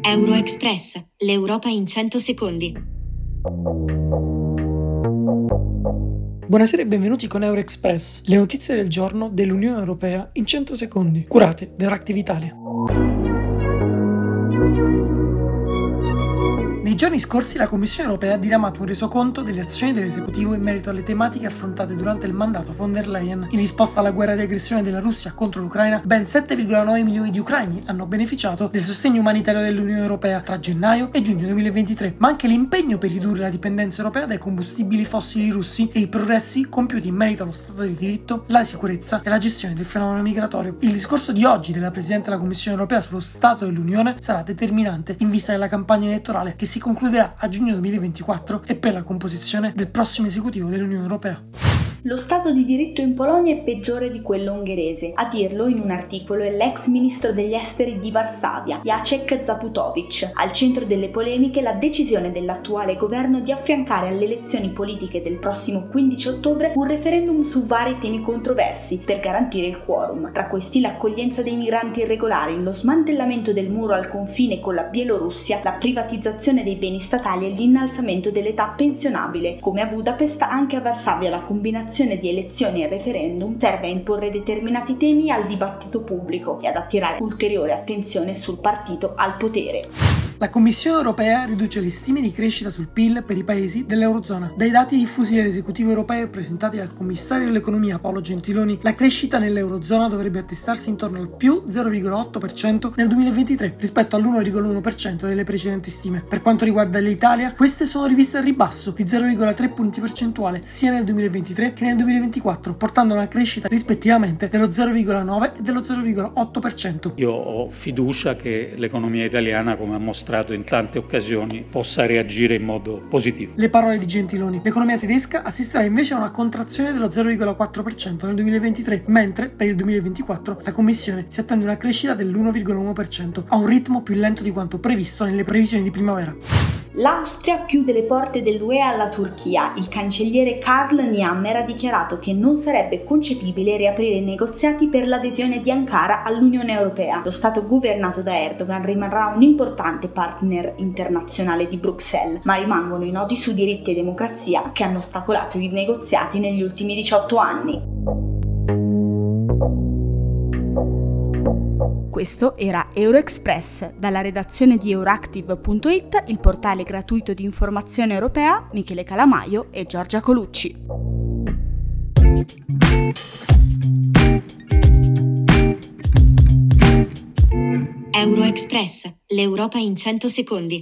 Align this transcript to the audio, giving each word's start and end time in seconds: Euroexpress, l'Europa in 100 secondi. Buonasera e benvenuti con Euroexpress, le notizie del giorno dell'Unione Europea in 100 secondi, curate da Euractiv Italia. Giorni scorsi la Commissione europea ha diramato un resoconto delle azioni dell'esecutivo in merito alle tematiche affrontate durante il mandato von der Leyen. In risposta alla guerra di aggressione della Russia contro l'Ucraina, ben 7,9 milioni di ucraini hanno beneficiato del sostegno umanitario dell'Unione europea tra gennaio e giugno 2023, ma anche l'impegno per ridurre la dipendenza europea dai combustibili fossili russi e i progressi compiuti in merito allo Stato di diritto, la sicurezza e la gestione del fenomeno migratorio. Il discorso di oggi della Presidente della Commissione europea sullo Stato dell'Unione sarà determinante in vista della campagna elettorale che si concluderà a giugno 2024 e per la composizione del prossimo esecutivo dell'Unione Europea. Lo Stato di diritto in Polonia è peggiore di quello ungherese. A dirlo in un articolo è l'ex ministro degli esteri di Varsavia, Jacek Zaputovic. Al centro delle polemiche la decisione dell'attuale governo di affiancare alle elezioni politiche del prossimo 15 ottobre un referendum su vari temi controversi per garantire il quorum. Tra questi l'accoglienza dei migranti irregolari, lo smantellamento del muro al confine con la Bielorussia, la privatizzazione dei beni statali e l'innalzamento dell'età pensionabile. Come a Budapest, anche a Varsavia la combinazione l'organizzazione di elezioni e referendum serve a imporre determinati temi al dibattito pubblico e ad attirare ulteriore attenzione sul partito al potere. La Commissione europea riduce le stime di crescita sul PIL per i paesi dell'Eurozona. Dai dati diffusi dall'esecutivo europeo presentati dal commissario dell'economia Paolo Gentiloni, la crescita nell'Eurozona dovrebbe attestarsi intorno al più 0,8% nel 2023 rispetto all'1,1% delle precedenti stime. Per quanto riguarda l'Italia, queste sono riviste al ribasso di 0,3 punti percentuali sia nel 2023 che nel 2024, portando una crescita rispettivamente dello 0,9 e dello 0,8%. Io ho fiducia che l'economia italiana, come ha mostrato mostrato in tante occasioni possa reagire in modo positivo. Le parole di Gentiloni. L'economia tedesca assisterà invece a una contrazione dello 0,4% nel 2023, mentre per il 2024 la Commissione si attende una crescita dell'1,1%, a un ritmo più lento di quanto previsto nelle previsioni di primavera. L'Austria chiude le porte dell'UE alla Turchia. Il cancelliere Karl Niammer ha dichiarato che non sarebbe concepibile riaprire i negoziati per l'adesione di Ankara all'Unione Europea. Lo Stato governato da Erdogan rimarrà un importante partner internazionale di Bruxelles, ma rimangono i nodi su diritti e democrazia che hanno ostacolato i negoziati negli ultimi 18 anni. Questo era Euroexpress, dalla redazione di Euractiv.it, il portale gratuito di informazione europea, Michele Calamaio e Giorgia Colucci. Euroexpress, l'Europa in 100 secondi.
Euroexpress, 0.00 1.02
l'Europa 1.18 1.68
in 1.68 1.86
100 1.86 2.18
secondi. 2.18 2.74
Buonasera 6.46 6.82
e 6.82 6.86
benvenuti 6.86 7.26
con 7.26 7.42
Euroexpress, 7.42 8.22
le 8.24 8.36
notizie 8.36 8.74
del 8.74 8.88
giorno 8.88 9.28
dell'Unione 9.28 9.78
Europea 9.78 10.30
in 10.34 10.46
100 10.46 10.76
secondi, 10.76 11.26
curate 11.26 11.74
da 11.76 11.84
Euractiv 11.84 12.16
Italia. 12.16 13.21
Giorni 17.02 17.18
scorsi 17.18 17.58
la 17.58 17.66
Commissione 17.66 18.08
europea 18.08 18.34
ha 18.34 18.36
diramato 18.36 18.82
un 18.82 18.86
resoconto 18.86 19.42
delle 19.42 19.60
azioni 19.60 19.92
dell'esecutivo 19.92 20.54
in 20.54 20.62
merito 20.62 20.88
alle 20.88 21.02
tematiche 21.02 21.46
affrontate 21.46 21.96
durante 21.96 22.26
il 22.26 22.32
mandato 22.32 22.72
von 22.72 22.92
der 22.92 23.08
Leyen. 23.08 23.48
In 23.50 23.58
risposta 23.58 23.98
alla 23.98 24.12
guerra 24.12 24.36
di 24.36 24.42
aggressione 24.42 24.82
della 24.82 25.00
Russia 25.00 25.32
contro 25.32 25.60
l'Ucraina, 25.60 26.00
ben 26.04 26.22
7,9 26.22 27.02
milioni 27.02 27.30
di 27.30 27.40
ucraini 27.40 27.82
hanno 27.86 28.06
beneficiato 28.06 28.68
del 28.68 28.82
sostegno 28.82 29.18
umanitario 29.18 29.62
dell'Unione 29.62 30.00
europea 30.00 30.42
tra 30.42 30.60
gennaio 30.60 31.12
e 31.12 31.22
giugno 31.22 31.44
2023, 31.48 32.14
ma 32.18 32.28
anche 32.28 32.46
l'impegno 32.46 32.98
per 32.98 33.10
ridurre 33.10 33.40
la 33.40 33.48
dipendenza 33.48 34.00
europea 34.00 34.26
dai 34.26 34.38
combustibili 34.38 35.04
fossili 35.04 35.50
russi 35.50 35.90
e 35.92 35.98
i 35.98 36.06
progressi 36.06 36.68
compiuti 36.68 37.08
in 37.08 37.16
merito 37.16 37.42
allo 37.42 37.50
Stato 37.50 37.82
di 37.82 37.96
diritto, 37.96 38.44
la 38.46 38.62
sicurezza 38.62 39.22
e 39.24 39.28
la 39.28 39.38
gestione 39.38 39.74
del 39.74 39.86
fenomeno 39.86 40.22
migratorio. 40.22 40.76
Il 40.78 40.92
discorso 40.92 41.32
di 41.32 41.42
oggi 41.44 41.72
della 41.72 41.90
Presidente 41.90 42.30
della 42.30 42.40
Commissione 42.40 42.76
europea 42.76 43.00
sullo 43.00 43.18
Stato 43.18 43.64
dell'Unione 43.64 44.14
sarà 44.20 44.42
determinante 44.42 45.16
in 45.18 45.30
vista 45.30 45.50
della 45.50 45.66
campagna 45.66 46.06
elettorale 46.06 46.54
che 46.54 46.64
si 46.64 46.78
concluderà 46.92 47.36
a 47.38 47.48
giugno 47.48 47.72
2024 47.72 48.64
e 48.66 48.76
per 48.76 48.92
la 48.92 49.02
composizione 49.02 49.72
del 49.74 49.88
prossimo 49.88 50.26
esecutivo 50.26 50.68
dell'Unione 50.68 51.02
Europea. 51.02 51.71
Lo 52.06 52.16
Stato 52.16 52.50
di 52.50 52.64
diritto 52.64 53.00
in 53.00 53.14
Polonia 53.14 53.54
è 53.54 53.62
peggiore 53.62 54.10
di 54.10 54.22
quello 54.22 54.54
ungherese. 54.54 55.12
A 55.14 55.28
dirlo 55.28 55.68
in 55.68 55.78
un 55.78 55.92
articolo 55.92 56.42
è 56.42 56.50
l'ex 56.50 56.88
ministro 56.88 57.30
degli 57.30 57.54
esteri 57.54 58.00
di 58.00 58.10
Varsavia, 58.10 58.80
Jacek 58.82 59.44
Zaputovic. 59.44 60.32
Al 60.34 60.50
centro 60.50 60.84
delle 60.84 61.10
polemiche 61.10 61.62
la 61.62 61.74
decisione 61.74 62.32
dell'attuale 62.32 62.96
governo 62.96 63.38
di 63.38 63.52
affiancare 63.52 64.08
alle 64.08 64.24
elezioni 64.24 64.70
politiche 64.70 65.22
del 65.22 65.38
prossimo 65.38 65.86
15 65.86 66.28
ottobre 66.28 66.72
un 66.74 66.88
referendum 66.88 67.44
su 67.44 67.66
vari 67.66 67.96
temi 68.00 68.20
controversi 68.20 68.98
per 68.98 69.20
garantire 69.20 69.68
il 69.68 69.78
quorum. 69.78 70.32
Tra 70.32 70.48
questi 70.48 70.80
l'accoglienza 70.80 71.42
dei 71.42 71.54
migranti 71.54 72.00
irregolari, 72.00 72.60
lo 72.60 72.72
smantellamento 72.72 73.52
del 73.52 73.70
muro 73.70 73.94
al 73.94 74.08
confine 74.08 74.58
con 74.58 74.74
la 74.74 74.82
Bielorussia, 74.82 75.60
la 75.62 75.74
privatizzazione 75.74 76.64
dei 76.64 76.74
beni 76.74 76.98
statali 76.98 77.46
e 77.46 77.50
l'innalzamento 77.50 78.32
dell'età 78.32 78.74
pensionabile. 78.76 79.60
Come 79.60 79.82
a 79.82 79.86
Budapest, 79.86 80.42
anche 80.42 80.74
a 80.74 80.80
Varsavia 80.80 81.30
la 81.30 81.42
combinazione 81.42 81.90
l'organizzazione 81.92 82.18
di 82.18 82.28
elezioni 82.30 82.82
e 82.82 82.88
referendum 82.88 83.58
serve 83.58 83.86
a 83.86 83.90
imporre 83.90 84.30
determinati 84.30 84.96
temi 84.96 85.30
al 85.30 85.46
dibattito 85.46 86.00
pubblico 86.00 86.58
e 86.60 86.68
ad 86.68 86.76
attirare 86.76 87.20
ulteriore 87.20 87.72
attenzione 87.72 88.34
sul 88.34 88.58
partito 88.58 89.12
al 89.14 89.36
potere. 89.36 90.31
La 90.42 90.50
Commissione 90.50 90.96
europea 90.96 91.44
riduce 91.44 91.78
le 91.78 91.88
stime 91.88 92.20
di 92.20 92.32
crescita 92.32 92.68
sul 92.68 92.88
PIL 92.88 93.22
per 93.24 93.36
i 93.36 93.44
paesi 93.44 93.86
dell'Eurozona. 93.86 94.52
Dai 94.56 94.72
dati 94.72 94.96
diffusi 94.96 95.36
dall'esecutivo 95.36 95.90
europeo 95.90 96.28
presentati 96.28 96.78
dal 96.78 96.92
commissario 96.92 97.46
dell'economia 97.46 98.00
Paolo 98.00 98.20
Gentiloni, 98.20 98.80
la 98.82 98.96
crescita 98.96 99.38
nell'Eurozona 99.38 100.08
dovrebbe 100.08 100.40
attestarsi 100.40 100.88
intorno 100.88 101.18
al 101.18 101.28
più 101.28 101.62
0,8% 101.68 102.94
nel 102.96 103.06
2023 103.06 103.76
rispetto 103.78 104.16
all'1,1% 104.16 105.26
delle 105.28 105.44
precedenti 105.44 105.90
stime. 105.90 106.24
Per 106.28 106.42
quanto 106.42 106.64
riguarda 106.64 106.98
l'Italia, 106.98 107.54
queste 107.54 107.86
sono 107.86 108.06
riviste 108.06 108.38
al 108.38 108.42
ribasso 108.42 108.90
di 108.90 109.04
0,3 109.04 109.72
punti 109.72 110.00
percentuali 110.00 110.58
sia 110.64 110.90
nel 110.90 111.04
2023 111.04 111.72
che 111.72 111.84
nel 111.84 111.94
2024, 111.94 112.74
portando 112.74 113.14
una 113.14 113.28
crescita 113.28 113.68
rispettivamente 113.68 114.48
dello 114.48 114.66
0,9 114.66 115.56
e 115.56 115.62
dello 115.62 115.82
0,8%. 115.82 117.12
Io 117.14 117.30
ho 117.30 117.70
fiducia 117.70 118.34
che 118.34 118.72
l'economia 118.74 119.24
italiana, 119.24 119.76
come 119.76 119.94
ha 119.94 119.98
mostrato 119.98 120.30
mostrato 120.32 120.54
in 120.54 120.64
tante 120.64 120.96
occasioni 120.96 121.62
possa 121.68 122.06
reagire 122.06 122.54
in 122.54 122.64
modo 122.64 123.02
positivo. 123.08 123.52
Le 123.54 123.68
parole 123.68 123.98
di 123.98 124.06
Gentiloni. 124.06 124.62
L'economia 124.64 124.96
tedesca 124.96 125.42
assisterà 125.42 125.84
invece 125.84 126.14
a 126.14 126.16
una 126.16 126.30
contrazione 126.30 126.92
dello 126.92 127.08
0,4% 127.08 128.24
nel 128.24 128.34
2023, 128.36 129.04
mentre 129.06 129.50
per 129.50 129.66
il 129.66 129.76
2024 129.76 130.60
la 130.62 130.72
Commissione 130.72 131.26
si 131.28 131.40
attende 131.40 131.64
una 131.64 131.76
crescita 131.76 132.14
dell'1,1%, 132.14 133.44
a 133.48 133.56
un 133.56 133.66
ritmo 133.66 134.00
più 134.02 134.14
lento 134.14 134.42
di 134.42 134.50
quanto 134.50 134.78
previsto 134.78 135.24
nelle 135.24 135.44
previsioni 135.44 135.82
di 135.82 135.90
primavera. 135.90 136.81
L'Austria 136.96 137.64
chiude 137.64 137.94
le 137.94 138.02
porte 138.02 138.42
dell'UE 138.42 138.78
alla 138.78 139.08
Turchia. 139.08 139.72
Il 139.76 139.88
cancelliere 139.88 140.58
Karl 140.58 141.08
Niammer 141.08 141.56
ha 141.56 141.62
dichiarato 141.62 142.18
che 142.18 142.34
non 142.34 142.58
sarebbe 142.58 143.02
concepibile 143.02 143.78
riaprire 143.78 144.16
i 144.16 144.20
negoziati 144.20 144.88
per 144.88 145.06
l'adesione 145.06 145.62
di 145.62 145.70
Ankara 145.70 146.22
all'Unione 146.22 146.74
Europea. 146.74 147.22
Lo 147.24 147.30
Stato 147.30 147.64
governato 147.64 148.20
da 148.20 148.38
Erdogan 148.38 148.84
rimarrà 148.84 149.32
un 149.34 149.40
importante 149.40 150.08
partner 150.08 150.74
internazionale 150.76 151.66
di 151.66 151.78
Bruxelles, 151.78 152.40
ma 152.44 152.56
rimangono 152.56 153.04
i 153.04 153.10
nodi 153.10 153.36
su 153.36 153.54
diritti 153.54 153.92
e 153.92 153.94
democrazia 153.94 154.70
che 154.72 154.84
hanno 154.84 154.98
ostacolato 154.98 155.56
i 155.56 155.68
negoziati 155.68 156.40
negli 156.40 156.60
ultimi 156.60 156.94
18 156.94 157.36
anni. 157.38 159.01
Questo 162.12 162.58
era 162.58 162.88
Euroexpress, 162.92 163.92
dalla 163.96 164.20
redazione 164.20 164.76
di 164.76 164.90
Euractiv.it, 164.90 166.24
il 166.26 166.40
portale 166.40 166.82
gratuito 166.82 167.32
di 167.32 167.42
informazione 167.42 168.12
europea, 168.12 168.68
Michele 168.72 169.02
Calamaio 169.02 169.68
e 169.70 169.86
Giorgia 169.86 170.20
Colucci. 170.20 170.76
Euroexpress, 178.10 179.10
l'Europa 179.28 179.78
in 179.78 179.96
100 179.96 180.28
secondi. 180.28 180.80